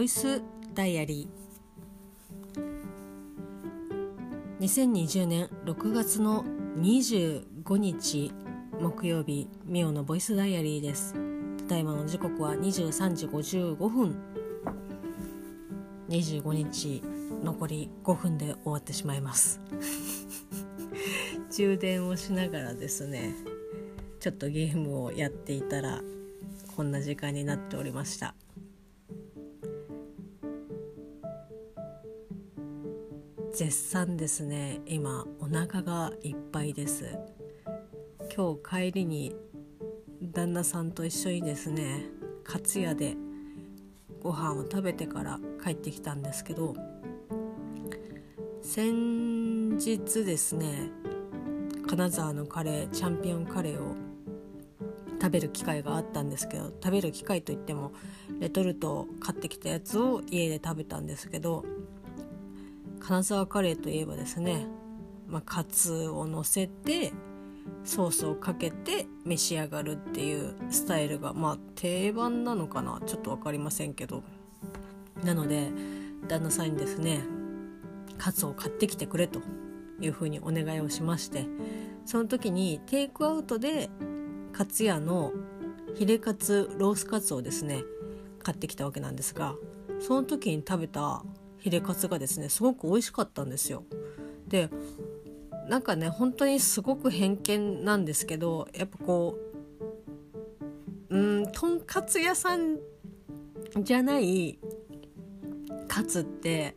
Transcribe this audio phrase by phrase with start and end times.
[0.00, 0.40] ボイス
[0.72, 4.64] ダイアリー。
[4.64, 6.42] 2020年6月の
[6.78, 8.32] 25日
[8.80, 11.12] 木曜日ミオのボイスダイアリーです。
[11.68, 14.16] ただいまの時刻は23時55分。
[16.08, 17.02] 25日
[17.44, 19.60] 残り5分で終わってしまいます。
[21.52, 23.34] 充電をしながらですね
[24.18, 26.00] ちょっとゲームをやっていたら
[26.74, 28.34] こんな時間になっておりました。
[33.60, 34.80] 絶賛ですね。
[34.86, 37.18] 今お腹がいっぱいです。
[38.34, 39.36] 今日帰りに
[40.22, 42.06] 旦那さんと一緒にですね
[42.46, 43.18] 勝屋で
[44.22, 46.74] ご飯を食べてから帰ってきたんですけど
[48.62, 50.90] 先日ですね
[51.86, 53.94] 金沢のカレーチャンピオンカレーを
[55.20, 57.92] 食べる機会があったんですけど食べる機会といっても
[58.38, 61.66] レトルトを買ってきたやつを家で食べたんですけど
[63.00, 64.66] 金沢カレーといえばですね、
[65.26, 67.12] まあ、カツをのせて
[67.84, 74.22] ソースをかけて召し上がるっていうスタイルがまあ定番なのかなちょっと分かりませんけど。
[75.24, 75.70] なので
[76.28, 77.22] 旦那さんにですね
[78.18, 79.40] カツを買ってきてくれと
[80.00, 81.46] いうふうにお願いをしまして
[82.04, 83.90] その時にテイクアウトで
[84.52, 85.32] カツ屋の
[85.94, 87.82] ヒレカツロースカツをですね
[88.42, 89.54] 買ってきたわけなんですが
[90.00, 91.22] その時に食べた
[91.60, 93.84] ヒレカツがですねすごく美味しかったんですよ。
[94.48, 94.70] で
[95.68, 99.38] なんかね本当にすごく偏見なんですけどやっぱこ
[101.08, 102.78] ううんとんかつ屋さん
[103.78, 104.58] じゃない
[105.86, 106.74] カツって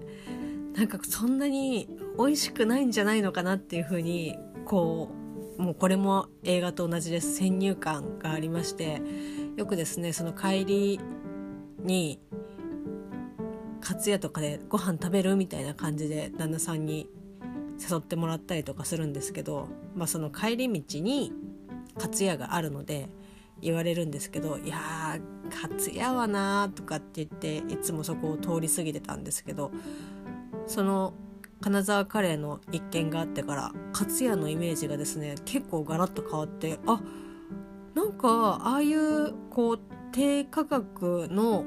[0.75, 5.09] なんかそんなに美味しくないんじゃないのかなっていう風にこ
[5.57, 9.01] うもうこれも映画と同じです先入観がありまして
[9.55, 10.99] よくですねその帰り
[11.79, 12.19] に
[13.83, 17.09] カツ屋とかでご飯食べるみたいな感じで旦那さんに
[17.77, 21.33] 誘ってもらったりとかするんですけど、まあ、その帰り道に
[21.99, 23.09] カツ屋があるので
[23.61, 29.71] 言われるんですけど「いやーカツ屋はな」とかって言っていつもそこを通り過ぎてたんですけど
[30.65, 31.13] その
[31.59, 37.01] 金沢カレーの一件があってからカツ屋のイメージがですね結構ガラッと変わってあ
[37.95, 39.79] なんかああいうこう
[40.13, 41.65] 低価格の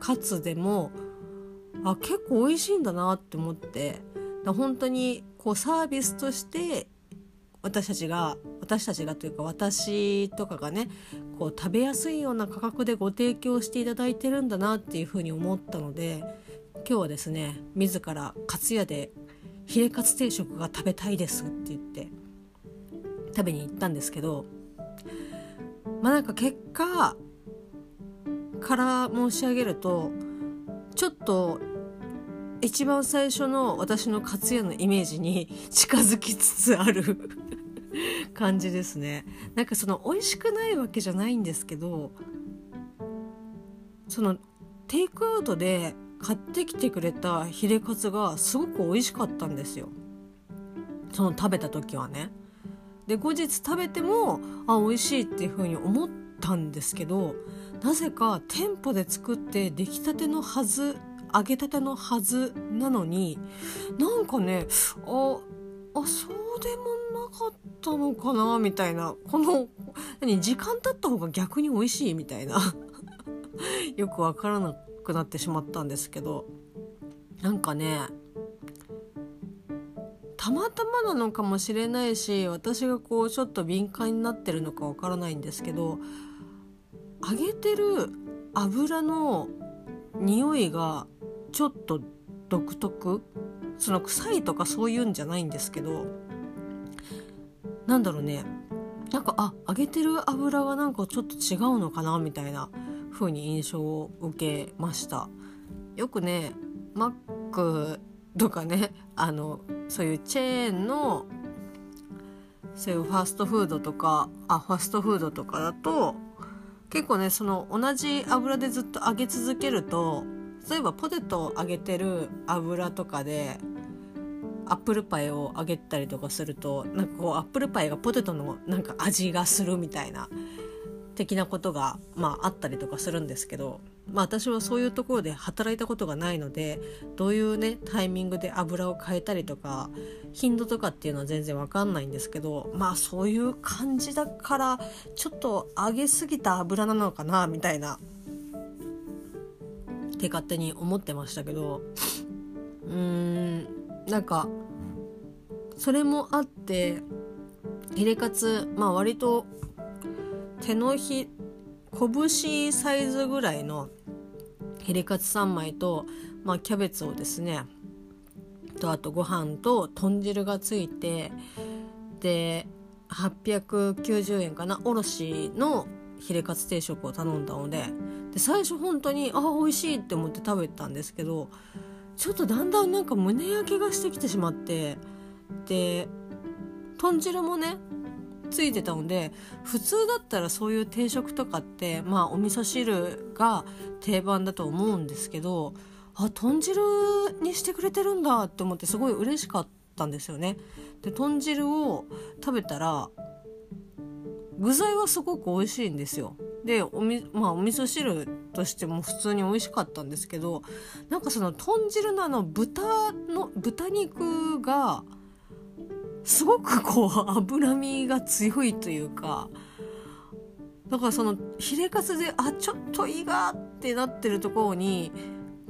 [0.00, 0.90] カツでも
[1.84, 4.00] あ結構美味しいんだなって思って
[4.44, 6.88] 本当にこうサービスとして
[7.62, 10.88] 私たちが私たちがというか私とかがね
[11.38, 16.22] こう食べやすいような価格でご提供していただいてるんだなっていうふうに思ったので
[16.74, 19.10] 今日はですね自らカツ屋で
[19.66, 22.08] ヒレカツ定食が食べたいですって言って
[23.36, 24.44] 食べに行ったんですけど
[26.00, 27.16] まあなんか結果
[28.60, 30.10] から申し上げると
[30.94, 31.60] ちょっと
[32.60, 37.30] 一番最初の私の勝也のイメージに 近づきつつある
[38.34, 39.24] 感じですね。
[39.54, 42.10] なんかその美味しくないわけじゃないんですけど
[44.08, 44.36] その
[44.86, 49.88] テイクアウトで買ってきてくれたヒレカツがすごく美味しかったんですよ。
[51.12, 52.30] その食べた時はね。
[53.06, 56.08] で後日食べてもあ美味しいっていう風に思っ
[56.40, 57.34] たんですけど
[57.82, 60.96] なぜか店舗で作って出来たてのはず
[61.34, 63.38] 揚げたてのはずなのに
[63.98, 64.66] なんかね
[65.06, 65.38] あ
[65.94, 66.84] あそうでも
[67.30, 69.68] なかったのかなみたいなこの
[70.20, 72.58] 何時間経った方が逆に美味しいみたいな
[73.96, 74.74] よくわからな
[75.04, 76.46] くなってしまったんですけど
[77.42, 78.00] なんかね
[80.36, 85.98] たまたまなのかもしれないし私がこうちょっと敏感になってるのかわからないんですけど
[87.22, 88.10] 揚げてる
[88.54, 89.48] 油の
[90.16, 91.06] 匂いが
[91.52, 92.00] ちょっと
[92.48, 93.22] 独特？
[93.78, 96.06] その臭いとかそういうんじゃないんですけど。
[97.86, 98.44] なんだろうね。
[99.10, 102.68] なんかあ揚げてる油がなんかちょっと違うのかなみたいな
[103.10, 105.30] 風に印象を受けました。
[105.96, 106.52] よくね
[106.94, 107.12] マッ
[107.50, 107.98] ク
[108.36, 111.24] とかねあのそういうチェーンの
[112.74, 116.14] そういうファストフードとかあファストフードとかだと
[116.90, 120.24] 結構ねその同じ油でずっと揚げ続けると
[120.70, 123.58] 例えばポテトを揚げてる油とかで
[124.66, 130.28] アップルパイを揚げたりとかするとなんかこうアップルパイがポテトのなんか味がするみたいな
[131.18, 133.80] 的なことが、まあ、あったりとかするんですけど、
[134.12, 136.80] まあ、私はそういうところで働いたことがないので
[137.16, 139.90] どういうねタイミングで油を変えたりとか
[140.32, 144.80] 頻度とかっていうのは全然わかんないんですけどまあそういう感じだから
[145.14, 147.98] ちょっと揚げすぎた油なのかなみたいな。
[150.14, 151.80] って勝手に思ってましたけど。
[152.88, 153.66] うーん
[154.08, 154.48] なんか
[155.76, 157.02] それもあって
[157.94, 159.44] ヒレカツまあ割と
[160.62, 161.28] 手のひ
[161.98, 163.88] 拳サイズぐらいの
[164.78, 166.06] ヒレカツ3枚と、
[166.44, 167.64] まあ、キャベツをですね
[168.80, 171.32] とあとご飯と豚汁がついて
[172.20, 172.66] で
[173.08, 175.86] 890円かなおろしの
[176.20, 177.84] ヒレカツ定食を頼んだので
[178.32, 181.48] で最初本当にあ美味しいって思って食べたんですけど
[182.16, 184.98] ちょっとだんだんなんか胸焼けがしてきてしまって
[185.66, 186.08] で
[186.98, 187.76] 豚汁もね
[188.48, 189.32] ついてたので
[189.64, 193.64] 普通だったらそういう定食とかってまあお味噌汁が
[194.00, 195.74] 定番だと思うんですけど
[196.14, 196.80] あ豚汁
[197.40, 200.56] にしてくれてるんだって思ってすごい嬉しかったんですよね。
[201.02, 202.06] で豚汁を
[202.44, 203.08] 食べたら
[204.58, 206.36] 具材はすごく美味しいんですよ。
[206.64, 210.62] でおみ,、まあ、お味噌汁としても普通に美味しかったんですけど
[211.08, 215.04] なんかその豚汁のあの豚の豚肉が
[216.28, 219.48] すごくこう脂身が強いというか
[220.86, 225.10] だからそのヒレカツであちょっと胃がってなってるところに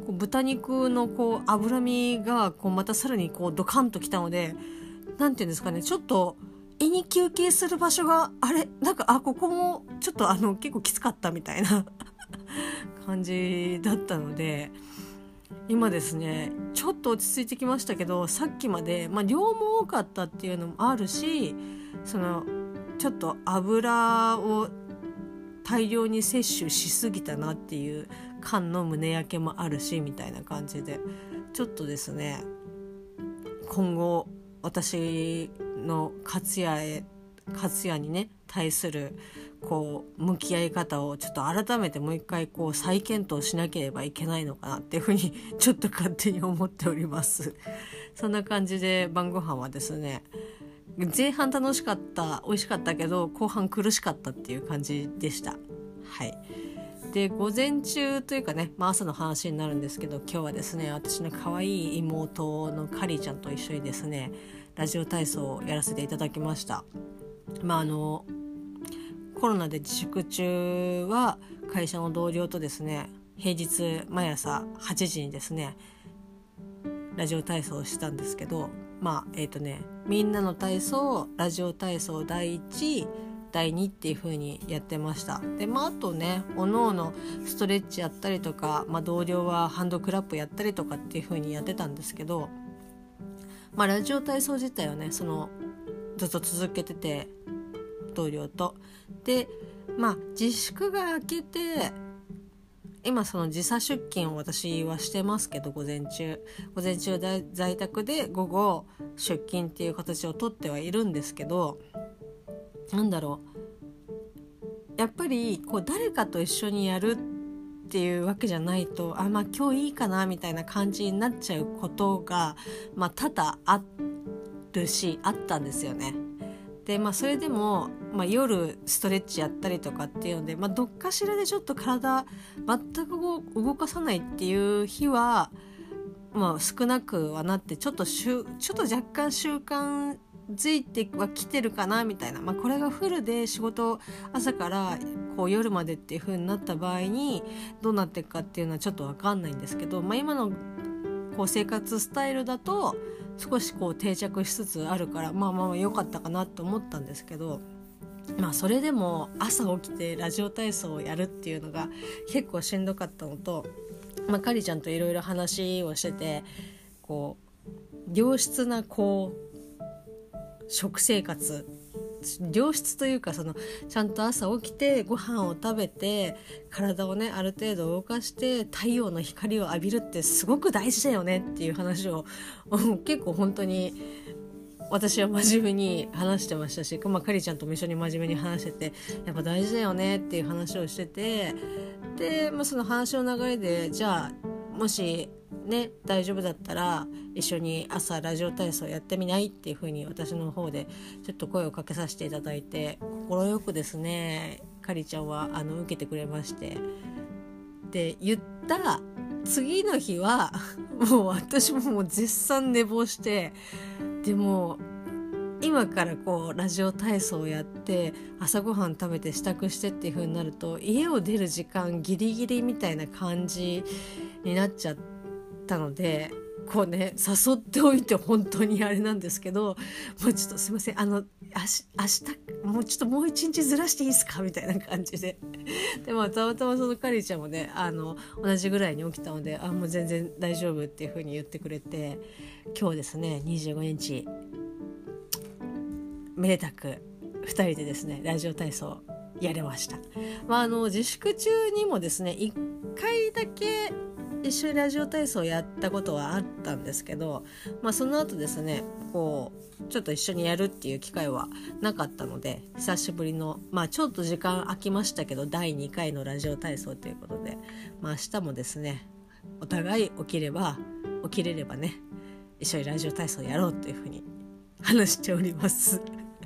[0.05, 4.57] こう豚肉のこう脂身がこうまたさらにこうドカンときたので
[5.17, 6.37] 何て言うんですかねちょっと
[6.81, 11.87] 胃に休憩する場所があれなんかあここもちょっとあの結構きつかったみたいな
[13.07, 14.73] 感じだったので
[15.69, 21.55] 今ですねちょっと落ち着いてきましたけどさっきまで、まあ、量も多かったっていうのもあるし
[22.05, 22.45] その
[22.99, 24.69] ちょっと油を
[25.65, 28.09] 大量に摂取しすぎたなっていう
[28.41, 30.99] 缶の胸焼けもあるしみたいな感じで
[31.53, 32.43] ちょっとですね
[33.69, 34.27] 今後
[34.63, 37.05] 私の勝也へ
[37.53, 39.17] 勝也にね対する
[39.61, 47.55] こう向き合い方をちょっと改めてもう一回こう再検討しなければいけないのかなっていうふうにちょっと勝手に思っております。
[48.15, 50.23] そんな感じで晩ご飯はですね
[51.17, 55.57] 前半楽しかった美味しかったけど後半苦しかったっていう感じでした。
[56.05, 56.39] はい。
[57.13, 64.31] で午前中というかね、まあ、朝の話になるんですけど今日はですね私の可愛い妹のカリーちゃんと一緒にですね
[64.77, 66.85] ラジオ体操をやらせていただきました。
[67.63, 68.25] まああの
[69.41, 71.39] コロナで自粛中は
[71.73, 75.77] 会社の同僚とですね平日毎朝8時にですね
[77.17, 78.71] ラジオ体操をしたんですけど
[79.01, 83.09] まあえっ、ー、とねみんなの体操ラジオ体操第1
[83.53, 85.41] 第2っていう風にやってました。
[85.59, 87.15] でまああとねおのおの
[87.47, 92.51] ストレッチやったりとか、まあ、同僚はハンドクラップやったりとかっていう風にやってたんですけど
[93.75, 95.49] まあラジオ体操自体はねその
[96.19, 97.29] ずっと続けてて
[98.19, 98.75] 同僚と。
[99.25, 99.49] で
[99.97, 101.93] まあ自粛が明けて
[103.05, 106.45] 今その時差出勤を私はしてますけど午前中
[106.75, 107.19] 午前中
[107.53, 108.87] 在宅で午後
[109.17, 111.79] 出勤っていう形をとってはいるんですけど
[112.93, 113.41] なんだろ
[114.97, 122.57] うやっぱりこう誰かと一緒にやるっていうわけじゃないとあまあ今日いいかなみたいな感じになっちゃうことが、
[122.95, 123.81] まあ、多々あ
[124.73, 126.28] るしあったんですよね。
[126.89, 132.25] でまあそれでも、まあ、夜ストレッチやったりとかっていうので、まあ、どっかしらでちょっと体
[132.67, 133.21] 全く
[133.55, 135.51] 動かさないっていう日は、
[136.33, 140.17] まあ、少なくはなってちょっとしゅちょっと若干習慣
[140.51, 144.01] づいてはきてるかなみたいな、まあ、これがフルで仕事
[144.33, 144.99] 朝から
[145.37, 147.43] こう夜までっていう風になった場合に
[147.83, 150.51] どうなっていくかっていうのはちょっと分かんないんですけど、まあ、今の
[151.37, 152.97] こう生活スタイルだと
[153.39, 157.61] 少しこう定着しつつあるからまあまあ良かったかなと思ったんですけど
[158.37, 161.89] まあそれでも朝起きてラジオ体操をやるっていうのが
[162.31, 163.65] 結構しんどかったのと、
[164.29, 166.45] まあ、かりちゃんといろいろ話をしてて
[167.01, 171.67] こう良質なこう食生活
[172.53, 173.55] 良質というかその
[173.89, 176.37] ちゃんと朝起きてご飯を食べて
[176.71, 182.25] 体をねある程度動かして太陽の光を浴びるってすごく大事だよねっていう話を
[183.05, 183.95] 結構本当に
[184.91, 188.93] 私は真面目に話してましたし、まあ、かりちゃんとも一緒に真面目に話してて
[189.27, 191.55] やっぱ大事だよねっていう話をしてて
[192.17, 195.29] で、まあ、その話の流れでじゃあもし
[195.67, 199.47] ね大丈夫だったら一緒に朝ラジオ体操やってみない？
[199.47, 200.87] っていう風に私の方で
[201.25, 206.77] ちょっと声をかけさせていただいて快くですねかりちゃんはあの受けてくれまして。
[207.91, 209.01] で言った
[209.45, 210.53] 次の日は
[211.11, 213.53] もう私ももう絶賛寝坊して
[214.23, 214.77] でも
[215.63, 223.83] 今からこうラジオ体操をやって朝ごはん食べて支度してっていう風になると家を出る時間ギリギリみたいな感じ
[224.45, 225.08] になっちゃって
[225.69, 226.33] たので
[226.67, 229.77] こうね誘っておいて本当にあれなんですけど
[230.23, 231.27] もうちょっとすいませんあの明
[232.65, 234.43] 日もうちょっともう一日ずらしていいですか？
[234.43, 235.39] みたいな感じで
[236.05, 242.19] でもたまたまそのカリーちゃんもねあの同じぐらいに起きたのであもう全然大丈夫っていう風に言ってくれて
[242.79, 244.27] 今日ですね25日
[246.37, 246.99] めでたく
[247.47, 248.99] 2人でですねラジオ体操
[249.41, 249.97] やれました。
[250.49, 252.53] まあ、あの自粛中にもですね1
[252.97, 253.93] 回だけ
[254.43, 257.45] 一緒にラジオ体操やったことはあったんですけど、
[257.83, 261.49] まあ、その後ですねこうちょっと一緒にやるっていう機会は
[261.81, 267.59] なかったので久しぶりのまあちょっと時間空きましたけど第2回のラジオ体操ということで、
[268.01, 269.09] まあ、明日もですね
[269.61, 270.79] お互い起きれば
[271.25, 271.95] 起きれればね
[272.61, 274.25] 一緒にラジオ体操やろうというふうに
[274.83, 276.01] 話しております。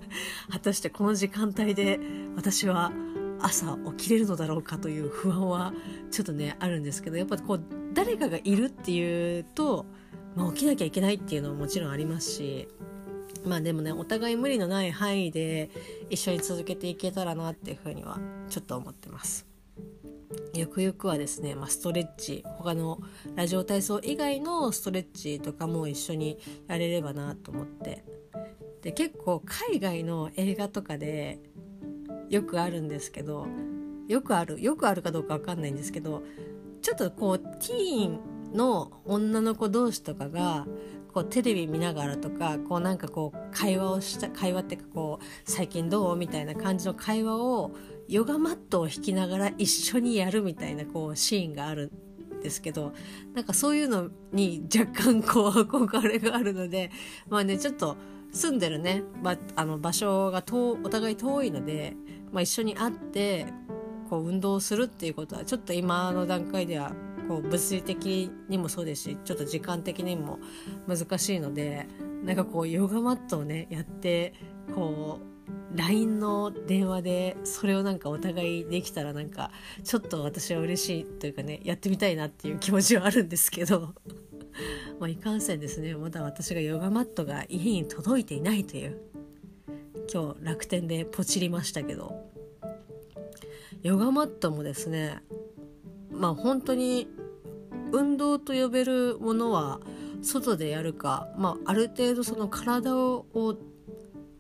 [0.51, 1.99] 果たしてこの時間帯で
[2.37, 2.93] 私は
[3.41, 5.73] 朝起きれるのだろうかという不安は
[6.11, 9.87] ちょっとねあるんですけどやっぱこう誰かがいるっていうと、
[10.35, 12.69] まあ、起きなきゃいけないっていうのももちろんありますし
[13.45, 15.71] まあでもねお互い無理のない範囲で
[16.11, 18.19] 一緒に続けていけたらなっていうふうには
[18.49, 19.47] ちょっと思ってます。
[20.55, 23.01] ゆくゆくはですね、まあ、ストレッチ他の
[23.37, 28.05] ラジオ体操以外のストレッチとかも一緒にやれればなと思って
[28.83, 31.39] で結構海外の映画とかで
[32.29, 33.47] よくあるんですけど
[34.09, 36.23] よくあるよくあるかどうか分かんないんですけど
[36.83, 38.21] ちょっとこうティーン
[38.53, 40.67] の女の子同士とかが
[41.13, 47.73] こうテレビ見ながらとかこうなんかこう会話をした会話っていうかこう最近どうみたいな感じの会話を
[48.09, 51.93] ヨガマットを引きながら一緒にやるみたいなこうシーンがある
[52.39, 52.93] んですけど
[53.35, 56.91] なんかそういうのに若干こう憧れがあるので
[57.29, 57.97] まあねちょっと
[58.33, 61.95] 住んでるね、ま、あの場所がお互い遠いので、
[62.33, 63.47] まあ、一緒に会って
[64.13, 66.93] こう運動するっていうことはちょっと今の段階では
[67.29, 70.39] こう物理的にもそうですしちょっと時間的にも
[70.87, 71.87] 難しいので
[72.23, 74.35] なんかこうヨガマットをねやって
[74.75, 75.19] こ
[75.75, 79.51] う LINE の電話でそれをなんかお互いできたらなんか
[79.83, 83.95] ちょっと私は嬉しいというかねやってみたいなっていう気持ちはあるんですけど
[85.01, 89.01] まあ、いかんせんですねまだ私がヨガマットが家に届いていないという
[90.13, 92.32] 今日楽天でポチりましたけど。
[93.83, 95.23] ヨガマットもですね
[96.11, 97.09] まあ本当に
[97.93, 99.81] 運動と呼べるものは
[100.23, 103.27] 外でやるか、まあ、ある程度その体を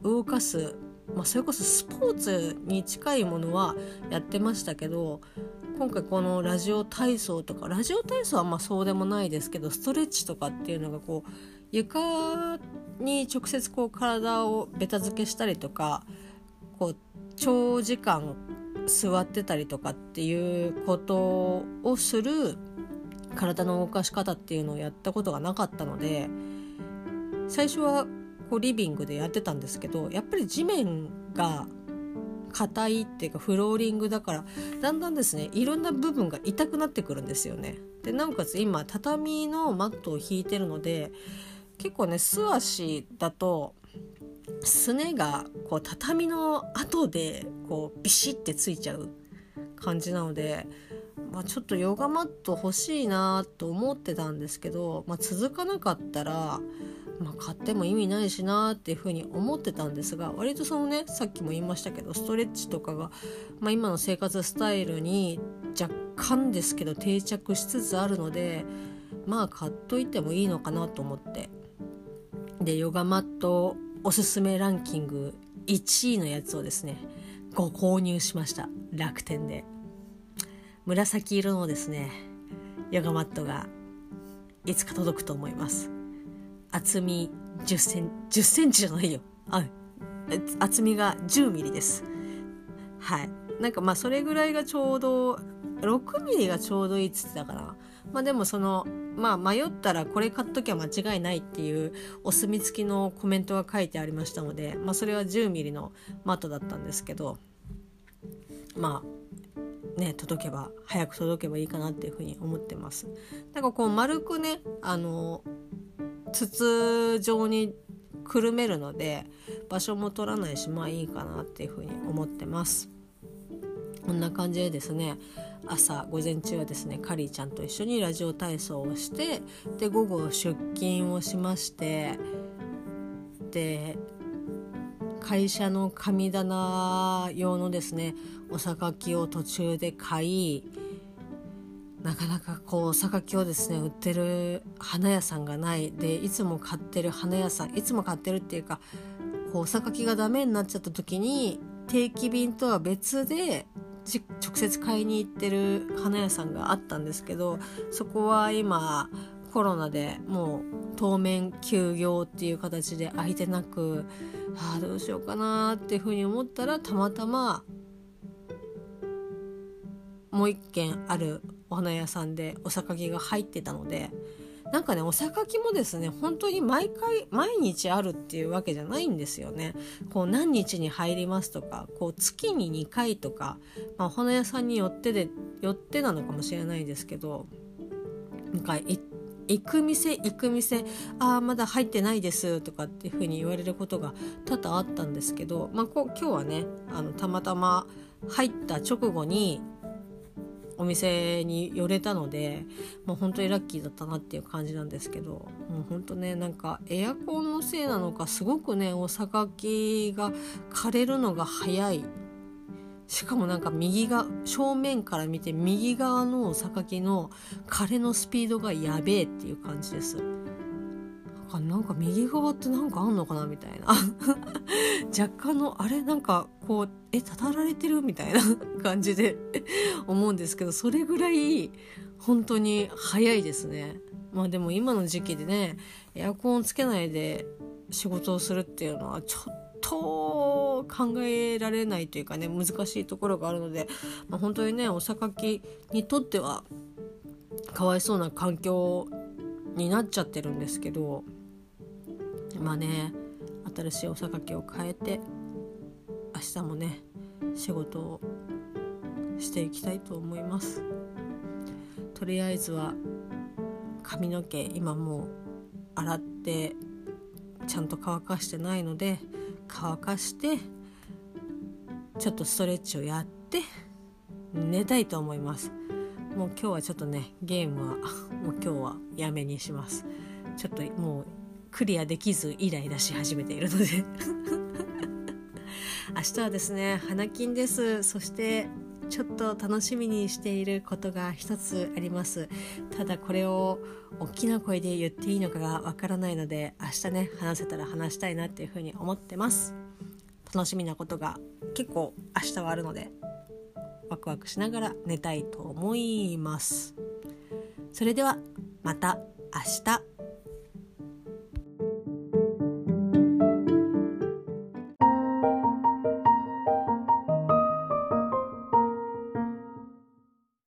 [0.02, 0.76] 動かす、
[1.14, 3.74] まあ、それこそスポーツに近いものは
[4.10, 5.20] やってましたけど
[5.76, 11.30] 今回このラジオ体操とかラジオ体操はまあそうでもないですけどストレッチとかっていうのがこう
[11.72, 12.58] 床
[13.00, 16.04] に直接こう体をベタ付けしたりとか
[16.78, 16.96] こう
[17.34, 18.36] 長時間
[18.86, 22.56] 座ってたりとかっていうことをする
[23.34, 26.28] 体の動かし方っていうのをやったことがなかったので
[27.48, 28.06] 最初は
[28.50, 31.66] こうリビングでやってたんですけどやっぱり地面が
[32.52, 34.44] 硬いっていうかフローリングだから
[34.80, 37.78] だんだんですねいろんな部分が痛くなってくるんですよね。
[38.02, 41.12] でなおかつ今畳のマットを引いてるので
[41.78, 43.74] 結構ね素足だと
[44.62, 49.10] すねがこう畳の後でこうビシッてついちゃう
[49.76, 50.66] 感じなので、
[51.32, 56.60] まあ、ちょっとヨガマット欲しいなと思ってたんですけど、まあ、続かなかったら
[57.22, 63.10] まあ、買っても意味ないしなっていうふうに思ってたんですが割とそのねさっきも言いましたけどストレッチとかが、
[63.60, 65.38] まあ、今の生活スタイルに
[65.80, 68.64] 若干ですけど定着しつつあるので
[69.26, 71.48] まあ買っといてもいいのかなと思って。
[72.60, 75.34] でヨガマットおすすめランキング
[75.66, 76.96] 1位のやつをですね
[77.54, 78.68] ご購入しました。
[78.92, 79.64] 楽天で。
[80.86, 82.10] 紫色のですね
[82.90, 83.66] ヨガマットが
[84.66, 85.88] いつか届くと思います。
[86.72, 87.30] 厚み
[87.64, 89.20] 10セン10センチじゃないよ。
[89.50, 89.64] あ
[90.58, 92.02] 厚みが10ミリです。
[92.98, 93.30] はい。
[93.60, 95.38] なんかまあそれぐらいがちょうど
[95.80, 97.76] 6ミリがちょうどいいっつってたかな。
[98.12, 101.92] まあでもそのまあ迷ったらこれ買っときゃ間違いないっていう
[102.24, 105.92] お墨付きのコメントが書いてありましたので、まあ、それは10ミリの
[106.24, 107.38] マットだったんですけど
[108.76, 109.02] ま
[109.96, 113.06] あね届けば早く届けばいいかなっていうふうに思ってます。
[113.52, 115.42] なんかこう丸くねあの
[116.32, 117.74] 筒状に
[118.24, 119.26] くるめるので
[119.68, 122.88] 場所も取らないしまあいいかなっていうふうに思ってます。
[124.06, 125.18] こんな感じでですね
[125.66, 129.40] 朝午前中はですねカリーちゃんと一緒にラジオ体操をして
[129.78, 132.18] で午後出勤をしまして
[133.50, 133.96] で
[135.20, 138.14] 会社の神棚用のですね
[138.50, 140.64] お榊を途中で買い
[142.02, 145.92] なかなかこうお榊をですね売ってる花屋さんがない。
[145.92, 148.80] でいつも買ってる花屋さんいつも買ってるっていうか
[149.52, 153.66] こうお榊がダメになっちゃった時に定期便とは別で
[154.04, 157.58] 直接買いに行ってる花屋さんがあったんですけど
[157.90, 159.08] そこは今
[159.52, 160.62] コロナでもう
[160.96, 164.04] 当面休業っていう形で空いてなく
[164.56, 167.62] ああどうしようかなっていうふうに思ったらたまたま
[170.30, 174.10] もう一軒あるお花屋さんでお榊が入ってたので
[174.72, 179.74] なんかねお榊もですね本当に毎回毎日あるっていうわけじゃないんですよね。
[180.10, 183.58] こう何日に入りますとかこう月に2回とか、
[183.98, 185.28] まあ、お花屋さんによってで
[185.60, 187.46] よってなのかもしれないですけど
[188.52, 190.84] なんか行く店行く店
[191.18, 194.14] ああまだ入ってないですとかっていうふうに言われることが
[194.46, 196.64] 多々あったんですけど、まあ、こ今日はね
[196.94, 197.86] あのたまたま
[198.28, 199.60] 入った直後に
[200.82, 202.64] お店に寄れたので
[203.06, 205.48] もう本当にラッキーだったなっていう感じなんですけども
[205.80, 210.32] う本当ねなんかエアコンのせいなのかすごくねお榊が
[210.72, 212.04] 枯れるのが早い
[213.06, 217.30] しかもなんか右が正面から見て右側のお榊の
[217.68, 220.16] 枯れのスピードがやべえっていう感じです。
[221.60, 223.88] なんか右側ってなんかあんのかなみたいな。
[225.18, 228.40] 若干のあれなんかこうえたたられてるみたいな
[228.82, 229.36] 感じで
[230.06, 231.70] 思うんですけどそれぐらい
[232.18, 234.00] 本当に早いですね。
[234.32, 235.76] まあでも今の時期でね
[236.14, 237.46] エアコンつけないで
[237.90, 243.88] 仕事をするっていうのはちょっと考えられないというかね難しいところがあるので、
[244.28, 245.60] まあ、本当にねお榊
[245.92, 246.64] にとっては
[247.74, 249.08] かわいそうな環境
[249.76, 251.24] になっちゃってるんですけど
[252.58, 253.12] まあね
[253.74, 255.20] 新しいお榊を変えて
[256.34, 257.00] 明日もね
[257.54, 258.20] 仕事を
[259.38, 260.82] していきたいと思います。
[262.14, 262.94] とりあえずは
[264.02, 265.28] 髪の毛今もう
[265.94, 266.76] 洗って
[267.66, 269.18] ちゃんと乾かしてないので
[269.68, 270.58] 乾かして
[272.18, 273.60] ちょっとストレッチをやって
[274.52, 275.72] 寝たいと思います。
[276.36, 277.96] もう今日はちょっとねゲームは
[278.42, 280.04] もう今日はやめにします。
[280.56, 281.26] ちょっともう
[281.72, 284.04] クリアできずイライラし始めているので。
[286.14, 288.02] 明日はですね花金です。
[288.02, 288.68] そして
[289.08, 292.48] ちょっと楽しみにしていることが一つあります。
[292.94, 293.78] ただこれを
[294.20, 299.74] 大きな声で言っていいのかがわからないので明日ね話せたら話したいなっていうふうに思ってます。
[300.54, 301.38] 楽しみなことが
[301.74, 303.10] 結構明日はあるので
[304.10, 306.94] ワクワクしながら寝たいと思います。
[307.94, 308.36] それでは
[308.82, 309.18] また
[309.54, 310.11] 明日